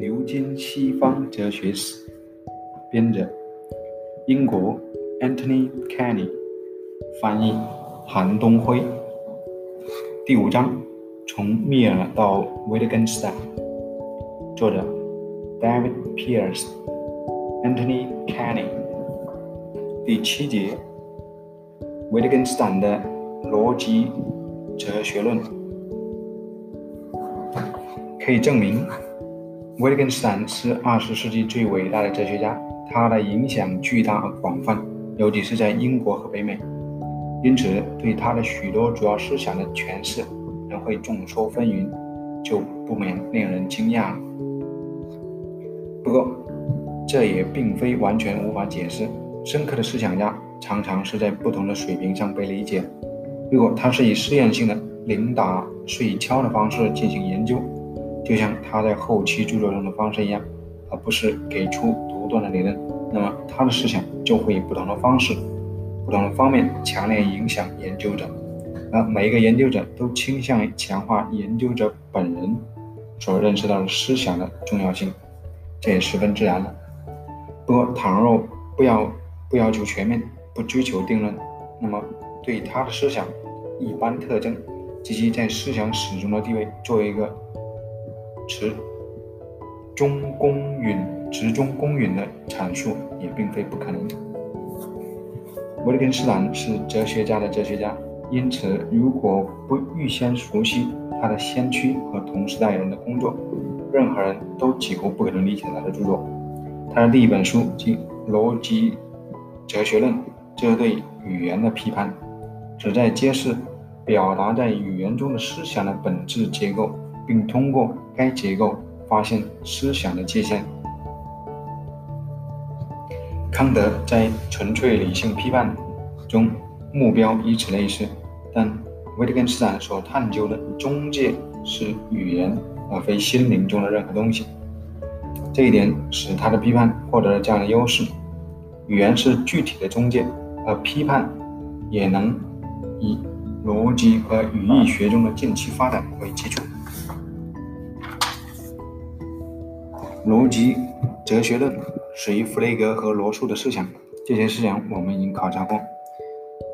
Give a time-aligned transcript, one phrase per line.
[0.00, 2.08] 牛津西方哲学史》，
[2.90, 3.28] 编者
[4.26, 4.80] 英国
[5.20, 6.26] Anthony Kenny，
[7.20, 7.52] 翻译
[8.06, 8.80] 韩东辉。
[10.24, 10.74] 第五章：
[11.28, 13.30] 从密尔到维特根斯坦。
[14.56, 14.82] 作者
[15.60, 18.64] David Pierce，Anthony Kenny。
[20.06, 20.78] 第七节：
[22.10, 22.98] 维特根斯坦的
[23.50, 24.06] 逻辑
[24.78, 25.38] 哲学论。
[28.18, 28.86] 可以证明，
[29.80, 32.54] 维特根斯坦是二十世纪最伟大的哲学家，
[32.90, 34.78] 他的影响巨大而广泛，
[35.16, 36.58] 尤其是在英国和北美。
[37.42, 40.22] 因此，对他的许多主要思想的诠释，
[40.68, 41.88] 人会众说纷纭，
[42.44, 44.12] 就不免令人惊讶。
[46.04, 46.28] 不过，
[47.08, 49.08] 这也并非完全无法解释。
[49.46, 52.82] 深刻的思想家常常是在不同的水平上被理解。
[53.50, 57.58] 如果他是以试验性的零打碎敲的方式进行研究，
[58.24, 60.40] 就像他在后期著作中的方式一样，
[60.90, 62.78] 而不是给出独断的理论，
[63.12, 65.34] 那么他的思想就会以不同的方式、
[66.04, 68.28] 不同的方面强烈影响研究者，
[68.92, 72.56] 而每一个研究者都倾向于强化研究者本人
[73.18, 75.12] 所认识到的思想的重要性，
[75.80, 76.74] 这也十分自然了。
[77.66, 78.42] 不过，倘若
[78.76, 79.10] 不要
[79.48, 80.22] 不要求全面，
[80.54, 81.34] 不追求定论，
[81.80, 82.00] 那么
[82.42, 83.26] 对他的思想
[83.78, 84.56] 一般特征
[85.02, 87.28] 及其在思想史中的地位作为一个。
[88.50, 88.72] 持
[89.94, 90.98] 中公允、
[91.30, 94.02] 持中公允的阐述也并非不可能。
[95.86, 97.96] 维特根斯坦是哲学家的哲学家，
[98.28, 100.88] 因此如果不预先熟悉
[101.22, 103.36] 他的先驱和同时代人的工作，
[103.92, 106.26] 任何人都几乎不可能理解他的著作。
[106.92, 107.96] 他的第一本书即
[108.28, 108.98] 《逻辑
[109.68, 110.12] 哲学论》，
[110.56, 112.12] 这对语言的批判，
[112.76, 113.54] 旨在揭示
[114.04, 116.90] 表达在语言中的思想的本质结构。
[117.26, 118.76] 并通过该结构
[119.08, 120.64] 发现思想的界限。
[123.50, 125.74] 康德在《纯粹理性批判》
[126.26, 126.50] 中
[126.92, 128.06] 目标与此类似，
[128.54, 128.70] 但
[129.18, 131.34] 维特根斯坦所探究的中介
[131.64, 132.56] 是语言，
[132.90, 134.46] 而非心灵中的任何东西。
[135.52, 138.04] 这一点使他的批判获得了这样的优势：
[138.86, 140.24] 语言是具体的中介，
[140.66, 141.28] 而批判
[141.90, 142.34] 也能
[143.00, 143.18] 以
[143.66, 146.62] 逻辑和语义学中的近期发展为基础。
[150.26, 150.76] 逻辑
[151.24, 151.74] 哲学论
[152.14, 153.88] 始于弗雷格和罗素的思想，
[154.26, 155.78] 这些思想我们已经考察过。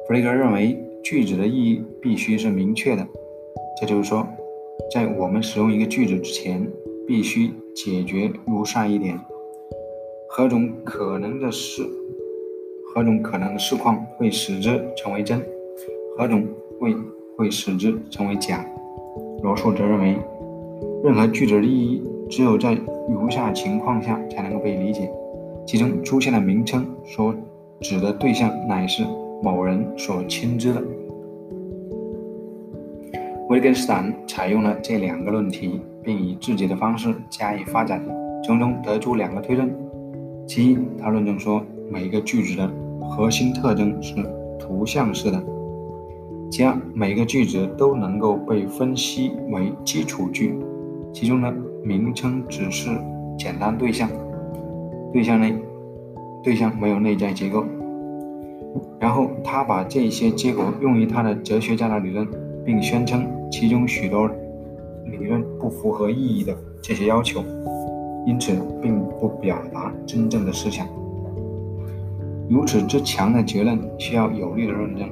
[0.06, 3.06] 弗雷格认为句子的意义必须是明确的，
[3.80, 4.26] 这就是说，
[4.92, 6.66] 在我们使用一个句子之前，
[7.06, 9.16] 必须解决如下一点：
[10.28, 11.82] 何种可能的事，
[12.92, 15.40] 何种可能的事况会使之成为真，
[16.18, 16.44] 何种
[16.80, 16.96] 会
[17.36, 18.66] 会使之成为假。
[19.42, 20.16] 罗素则认为，
[21.04, 22.02] 任何句子的意义。
[22.28, 22.76] 只有在
[23.08, 25.08] 如下情况下才能够被理解：
[25.64, 27.34] 其中出现的名称所
[27.80, 29.04] 指的对象乃是
[29.42, 30.82] 某人所亲知的。
[33.48, 38.04] 维根斯坦采用了这两个论题，并以自己的方式加以发展，
[38.42, 39.72] 从中得出两个推论：
[40.48, 42.68] 其一，他论证说每一个句子的
[43.08, 44.14] 核心特征是
[44.58, 45.38] 图像式的；
[46.50, 50.58] 其二，每个句子都能够被分析为基础句，
[51.12, 51.54] 其中呢。
[51.86, 52.90] 名称只是
[53.38, 54.10] 简单对象，
[55.12, 55.54] 对象内
[56.42, 57.64] 对象没有内在结构。
[58.98, 62.26] 然后他把这些结果用于他的哲学家的理论，
[62.64, 64.28] 并宣称其中许多
[65.04, 67.44] 理论不符合意义的这些要求，
[68.26, 70.84] 因此并不表达真正的思想。
[72.48, 75.08] 如此之强的结论需要有力的论证。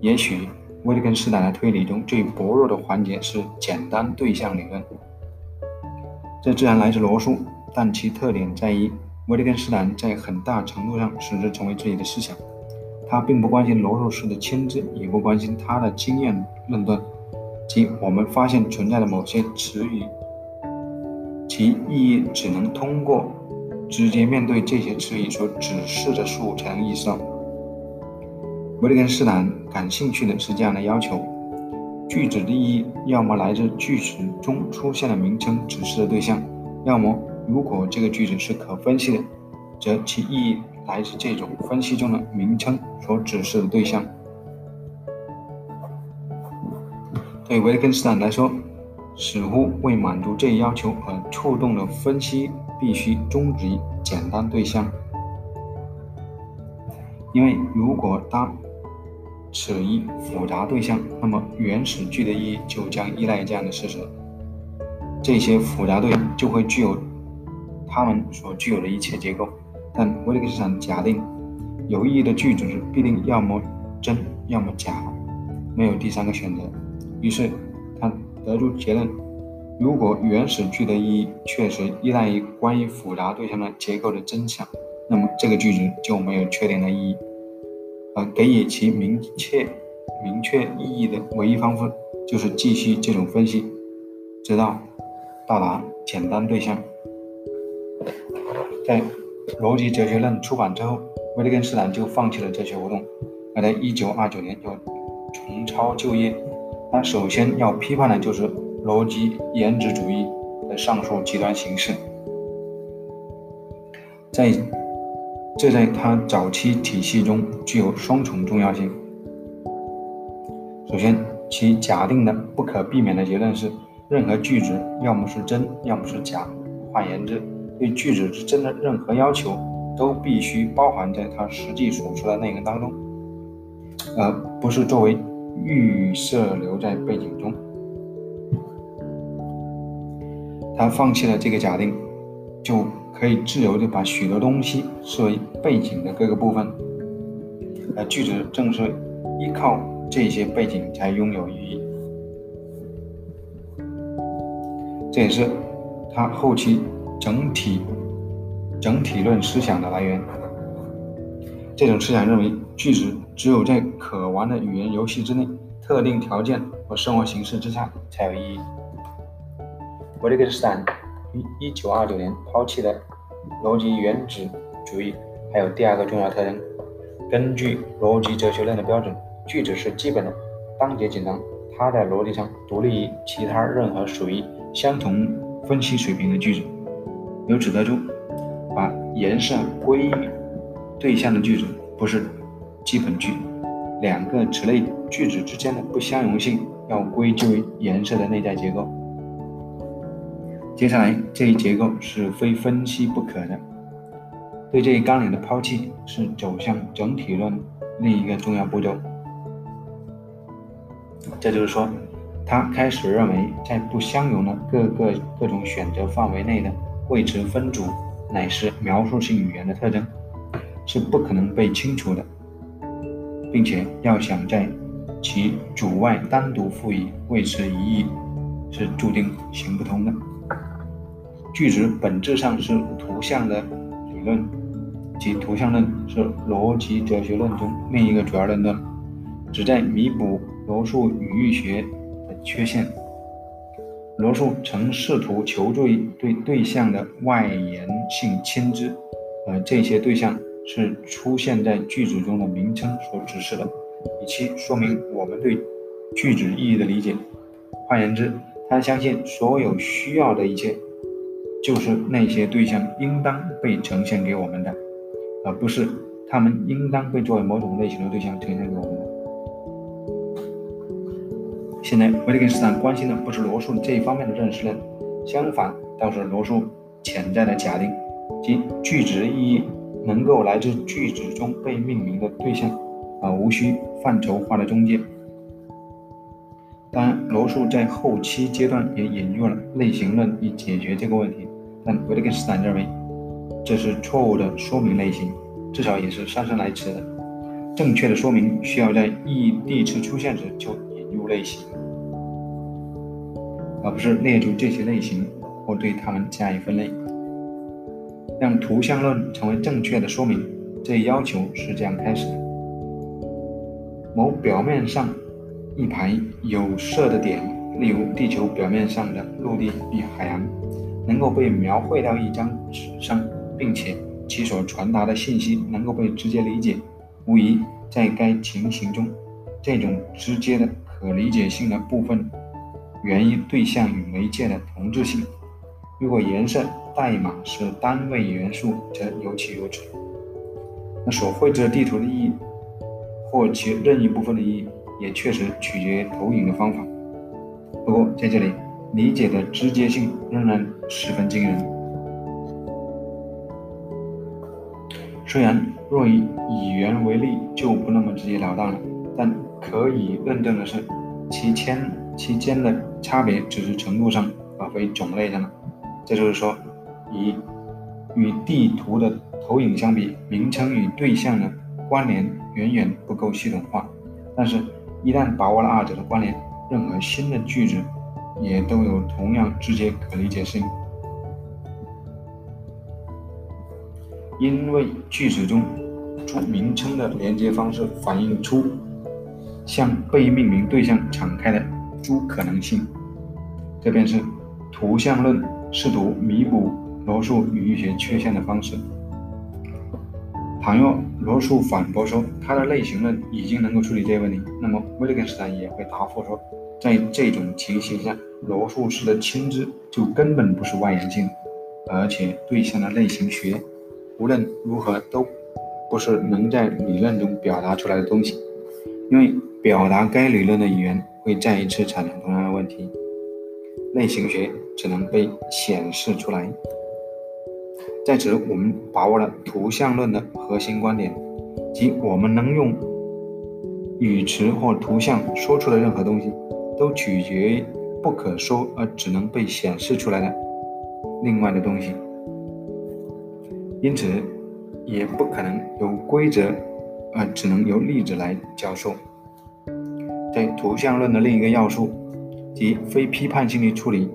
[0.00, 0.46] 也许
[0.84, 4.82] 威特根斯坦的推理中最薄弱的环节是简单对象理论。
[6.44, 7.38] 这自然来自罗素，
[7.72, 8.92] 但其特点在于
[9.28, 12.36] 维特根斯坦在很大程度上使之成为自己的思想。
[13.08, 17.00] 他并不关心罗素式的牵制，也不关心他的经验论断，
[17.66, 20.02] 即我们发现存在的某些词语，
[21.48, 23.32] 其意义只能通过
[23.88, 27.16] 直接面对这些词语所指示的事物才能意识到。
[28.82, 31.24] 维特根斯坦感兴趣的是这样的要求。
[32.14, 36.40] 句子的意义要么来自句子中出现的名称指示的对象，
[36.84, 37.12] 要么
[37.48, 39.24] 如果这个句子是可分析的，
[39.80, 44.00] 则其意义来自这种分析中的名称所指示的对象。
[47.48, 48.48] 对维特根斯坦来说，
[49.16, 54.88] 似乎为满足这一要求而触动的分析必须终止于简单对象，
[57.32, 58.56] 因为如果当
[59.54, 63.98] 此一复杂对象，那么原始句的意义就将依赖这样的事实。
[65.22, 66.98] 这些复杂对象就会具有
[67.86, 69.48] 它们所具有的一切结构。
[69.94, 71.22] 但维特根斯坦假定，
[71.86, 73.62] 有意义的句子是必定要么
[74.02, 74.18] 真，
[74.48, 74.92] 要么假，
[75.76, 76.62] 没有第三个选择。
[77.20, 77.48] 于是
[78.00, 78.12] 他
[78.44, 79.08] 得出结论：
[79.78, 84.66] 如果原始句的意义确实依赖于关于复杂对象的结构的真相，
[85.08, 87.16] 那么这个句子就没有确定的意义。
[88.16, 89.66] 而给予其明确、
[90.22, 91.90] 明确意义的唯一方式，
[92.26, 93.64] 就是继续这种分析，
[94.44, 94.78] 直到
[95.48, 96.76] 到达简单对象。
[98.86, 99.00] 在
[99.60, 100.98] 《逻辑哲学论》出版之后，
[101.36, 103.02] 维特根斯坦就放弃了哲学活动，
[103.54, 104.70] 而在1929年又
[105.32, 106.34] 重操旧业。
[106.92, 108.48] 他首先要批判的就是
[108.84, 110.24] 逻辑原子主义
[110.68, 111.92] 的上述极端形式。
[114.30, 114.52] 在
[115.56, 118.90] 这在他早期体系中具有双重重要性。
[120.88, 121.16] 首先，
[121.48, 123.70] 其假定的不可避免的结论是，
[124.08, 126.46] 任何句子要么是真，要么是假。
[126.92, 127.40] 换言之，
[127.78, 129.56] 对句子之真的任何要求，
[129.96, 132.92] 都必须包含在它实际所说的内容当中，
[134.18, 135.16] 而不是作为
[135.62, 137.54] 预设留在背景中。
[140.76, 141.94] 他放弃了这个假定，
[142.62, 142.84] 就。
[143.18, 146.66] 可以自由地把许多东西视为背景的各个部分，
[147.96, 148.94] 而句子正是
[149.40, 149.80] 依靠
[150.10, 151.80] 这些背景才拥有意义。
[155.12, 155.48] 这也是
[156.12, 156.80] 他后期
[157.20, 157.82] 整体
[158.80, 160.20] 整体论思想的来源。
[161.76, 165.48] 这种思想认为，句子只有在可玩的语言游戏之内、
[165.80, 168.60] 特定条件和生活形式之下才有意义。
[170.20, 170.60] 维特根斯
[171.58, 173.00] 一九二九年抛弃的
[173.62, 174.48] 逻辑原子
[174.86, 175.14] 主义，
[175.52, 176.58] 还有第二个重要特征。
[177.30, 179.14] 根据逻辑哲学论的标准，
[179.46, 180.32] 句子是基本的、
[180.78, 181.38] 单节简单，
[181.76, 185.26] 它在逻辑上独立于其他任何属于相同
[185.64, 186.60] 分析水平的句子。
[187.48, 187.96] 由此得出，
[188.74, 190.14] 把颜色归于
[190.98, 191.66] 对象的句子
[191.98, 192.24] 不是
[192.84, 193.32] 基本句。
[194.00, 198.86] 两个此类句子之间的不相容性要归咎于颜色的内在结构。
[200.76, 203.58] 接下来这一结构是非分析不可的。
[204.72, 207.56] 对这一纲领的抛弃是走向整体论
[208.00, 208.96] 另一个重要步骤。
[211.38, 211.88] 这就是说，
[212.44, 216.72] 他开始认为，在不相容的各个各种选择范围内的
[217.08, 217.84] 位词分组
[218.32, 220.04] 乃是描述性语言的特征，
[220.86, 222.26] 是不可能被清除的，
[223.52, 224.68] 并且要想在
[225.22, 228.06] 其主外单独赋予位词一义，
[228.72, 230.12] 是注定行不通的。
[231.54, 233.62] 句子本质上是图像的
[234.12, 234.44] 理论，
[235.20, 236.18] 即图像论是
[236.48, 238.76] 逻辑哲学论中另一个主要论断，
[239.52, 241.80] 旨在弥补罗素语义学
[242.28, 242.84] 的缺陷。
[244.18, 248.92] 罗素曾试图求助于对对象的外延性牵知，
[249.46, 250.36] 而这些对象
[250.66, 255.56] 是出现在句子中的名称所指示的，以其说明我们对
[256.16, 257.14] 句子意义的理解。
[257.86, 258.32] 换言之，
[258.68, 260.74] 他相信所有需要的一切。
[261.64, 264.70] 就是那些对象应当被呈现给我们的，
[265.46, 265.88] 而不是
[266.28, 269.00] 他们应当被作为某种类型的对象呈现给我们的。
[271.82, 274.76] 现在，维特根斯坦关心的不是罗素这一方面的认识论，
[275.24, 276.64] 相反，倒是罗素
[277.02, 277.90] 潜在的假定，
[278.42, 279.62] 即句子意义
[280.04, 282.70] 能够来自句子中被命名的对象，
[283.22, 285.00] 而无需范畴化的中介。
[286.92, 291.48] 当然，罗素在后期阶段也引入了类型论以解决这个问题。
[291.84, 292.86] 但维特根斯坦认为，
[293.64, 295.32] 这是错误的说明类型，
[295.72, 297.02] 至少也是姗姗来迟的。
[297.76, 301.66] 正确的说明需要在意义第一次出现时就引入类型，
[303.82, 305.26] 而不是列出这些类型
[305.66, 306.90] 或对它们加以分类。
[308.40, 310.40] 让图像论成为正确的说明，
[310.84, 312.38] 这一要求是这样开始的：
[314.14, 315.08] 某表面上
[315.76, 317.40] 一排有色的点，
[317.80, 320.40] 例如地球表面上的陆地与海洋。
[321.06, 323.22] 能够被描绘到一张纸上，
[323.58, 323.96] 并且
[324.26, 326.76] 其所传达的信息能够被直接理解，
[327.26, 327.58] 无疑
[327.90, 329.06] 在该情形中，
[329.62, 332.28] 这种直接的可理解性的部分
[333.02, 335.22] 源于对象与媒介的同质性。
[336.00, 336.64] 如果颜色
[336.96, 339.82] 代码是单位元素，则尤其如此。
[341.04, 342.32] 那所绘制的地图的意义，
[343.30, 344.68] 或其任意部分的意义，
[345.00, 346.82] 也确实取决于投影的方法。
[347.84, 348.52] 不过在这里。
[348.94, 351.58] 理解的直接性仍然十分惊人。
[355.26, 356.22] 虽然若以
[356.68, 358.78] 语言为例就不那么直截了当了，
[359.16, 360.84] 但可以认证的是，
[361.28, 362.72] 其间其间的
[363.02, 365.50] 差别只是程度上，而非种类上的。
[366.04, 366.56] 这就是说，
[367.10, 367.34] 以
[368.14, 369.12] 与地图的
[369.44, 371.50] 投影相比，名称与对象的
[371.88, 373.88] 关联远远不够系统化。
[374.36, 374.62] 但是，
[375.02, 376.32] 一旦把握了二者的关联，
[376.70, 377.76] 任何新的句子
[378.40, 380.62] 也都有同样直接可理解性。
[384.40, 385.62] 因为句子中
[386.26, 388.64] 主名称的连接方式反映出
[389.64, 391.64] 向被命名对象敞开的
[392.02, 392.84] 诸可能性，
[393.80, 394.20] 这便是
[394.72, 396.72] 图像论试图弥补
[397.06, 398.76] 罗素语义学缺陷的方式。
[400.60, 406.40] 倘若罗素反驳说他的类型论已经能够处理这个问题，那么维特根斯坦也会答复说，
[406.80, 411.28] 在这种情形下，罗素式的轻知就根本不是外延性，
[411.90, 413.60] 而且对象的类型学。
[414.18, 415.26] 无论如何，都
[415.90, 418.38] 不是能在理论中表达出来的东西，
[419.10, 422.88] 因为表达该理论的语言会再一次产生同样的问题。
[423.94, 426.52] 类型学只能被显示出来。
[428.04, 431.14] 在此，我们把握了图像论的核心观点，
[431.72, 432.74] 即我们能用
[433.98, 436.30] 语词或图像说出的任何东西，
[436.78, 437.64] 都取决于
[438.02, 440.34] 不可说而只能被显示出来的
[441.22, 441.94] 另外的东西。
[443.80, 444.06] 因此，
[444.86, 446.42] 也不可能有规则，
[447.14, 448.94] 而只能由例子来教授。
[450.34, 451.90] 在图像论的另一个要素，
[452.54, 454.10] 即非批判性的处理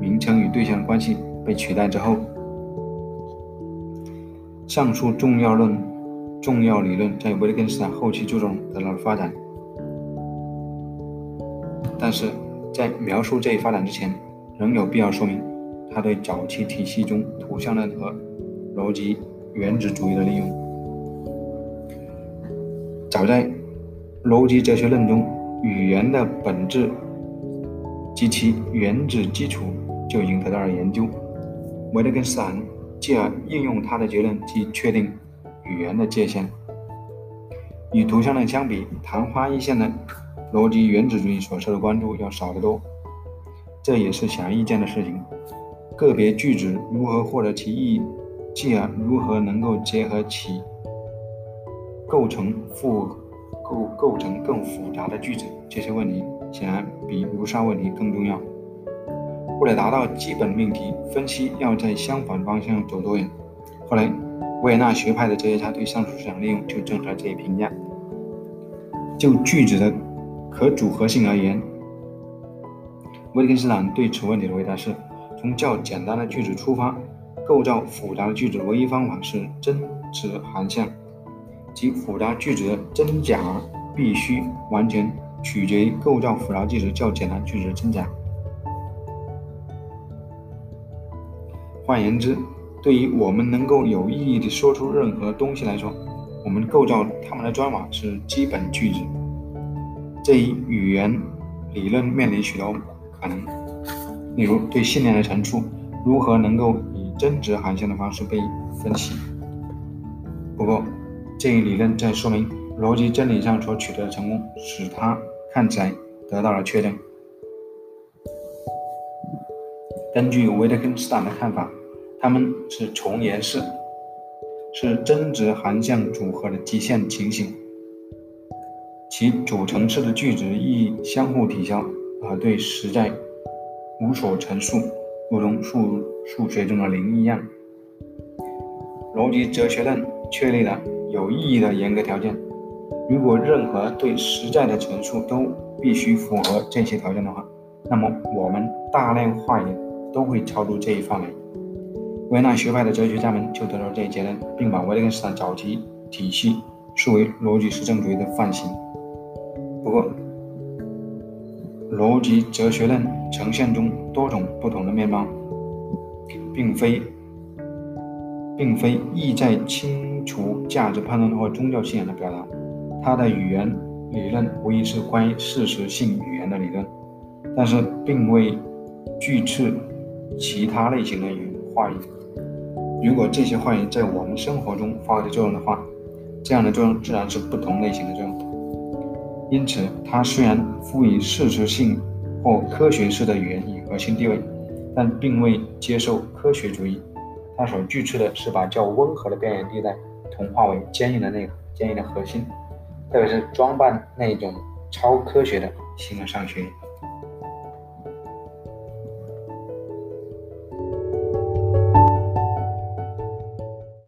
[0.00, 2.16] 名称与对象关系被取代之后，
[4.66, 5.78] 上述重要论、
[6.42, 9.32] 重要理论在维特根斯坦后期著作中得到了发展。
[12.04, 12.26] 但是
[12.70, 14.12] 在描述这一发展之前，
[14.58, 15.42] 仍有必要说明
[15.90, 18.14] 他对早期体系中图像论和
[18.76, 19.16] 逻辑
[19.54, 20.46] 原子主义的利用，
[23.10, 23.50] 早在
[24.22, 25.26] 逻辑哲学论中，
[25.62, 26.90] 语言的本质
[28.14, 29.64] 及其原子基础
[30.06, 31.08] 就已经得到了研究。
[31.94, 32.54] 维特根斯坦
[33.00, 35.10] 继而应用他的结论，即确定
[35.64, 36.46] 语言的界限。
[37.94, 39.90] 与图像论相比，昙花一现的
[40.54, 42.80] 逻辑原子主义所受的关注要少得多。
[43.82, 45.20] 这也是显而易见的事情。
[45.96, 48.02] 个别句子如何获得其意义？
[48.54, 50.62] 继而如何能够结合起
[52.06, 53.08] 构成复
[53.64, 55.44] 构构成更复杂的句子？
[55.68, 58.40] 这些问题显然比如上问题更重要。
[59.60, 63.28] 为了达到基本命题，分析要在相反方向走多远？
[63.88, 64.08] 后来，
[64.62, 67.68] 维也纳学派的哲学家对上述思想利用就正是这一评价。
[69.18, 69.92] 就句子的
[70.54, 71.60] 可组合性而言，
[73.34, 74.94] 维特根斯坦对此问题的回答是：
[75.36, 76.94] 从较简单的句子出发。
[77.46, 79.78] 构造复杂的句子唯一方法是真
[80.10, 80.88] 值含项，
[81.74, 83.38] 即复杂句子的真假
[83.94, 88.08] 必须完全取决于构造复杂句子较简单句子的真假。
[91.84, 92.34] 换言之，
[92.82, 95.92] 对于我们能够有意义地说出任何东西来说，
[96.46, 99.00] 我们构造它们的砖瓦是基本句子。
[100.24, 101.20] 这一语言
[101.74, 102.74] 理论面临许多
[103.20, 103.44] 可能，
[104.34, 105.62] 例如对信念的陈述
[106.04, 107.04] 如何能够以。
[107.16, 108.40] 真值含项的方式被
[108.82, 109.14] 分析。
[110.56, 110.82] 不过，
[111.38, 115.16] 这一理论在说明逻辑真理上所取得的成功，使它
[115.52, 115.92] 看起来
[116.28, 116.92] 得到了确认。
[120.12, 121.70] 根据维特根斯坦的看法，
[122.20, 123.62] 它们是重言式，
[124.74, 127.54] 是真值含项组合的极限情形，
[129.16, 131.84] 其组成式的句子意义相互抵消，
[132.20, 133.12] 而对实在
[134.00, 134.76] 无所陈述。
[135.30, 137.40] 如同数数学中的零一样，
[139.14, 140.80] 逻辑哲学论确立了
[141.12, 142.36] 有意义的严格条件。
[143.08, 145.46] 如果任何对实在的陈述都
[145.80, 147.46] 必须符合这些条件的话，
[147.88, 149.66] 那么我们大量话语
[150.12, 151.28] 都会超出这一范围。
[152.30, 155.78] 维纳学派的哲学家们就得到这一结论，并把维特根斯坦早期
[156.10, 156.56] 体系
[156.96, 158.68] 视为逻辑实证主义的范型。
[159.94, 160.10] 不过，
[161.92, 165.24] 逻辑哲学论呈现中多种不同的面貌，
[166.52, 167.00] 并非
[168.56, 172.44] 并非意在清除价值判断或宗教信仰的表达。
[173.04, 173.72] 它的语言
[174.10, 176.84] 理论无疑是关于事实性语言的理论，
[177.56, 178.58] 但是并未
[179.20, 179.72] 拒斥
[180.36, 181.94] 其他类型的语话语。
[183.06, 185.80] 如果这些话语在我们生活中发挥作用的话，
[186.42, 188.43] 这样的作用自然是不同类型的作用。
[189.54, 192.02] 因此，它虽然赋予事实性
[192.42, 194.42] 或科学式的语言以核心地位，
[194.96, 197.00] 但并未接受科学主义。
[197.56, 199.94] 它所拒斥的是把较温和的边缘地带
[200.32, 202.44] 同化为坚硬的内坚硬的核心，
[203.12, 204.52] 特别是装扮那种
[204.90, 206.64] 超科学的形而上学。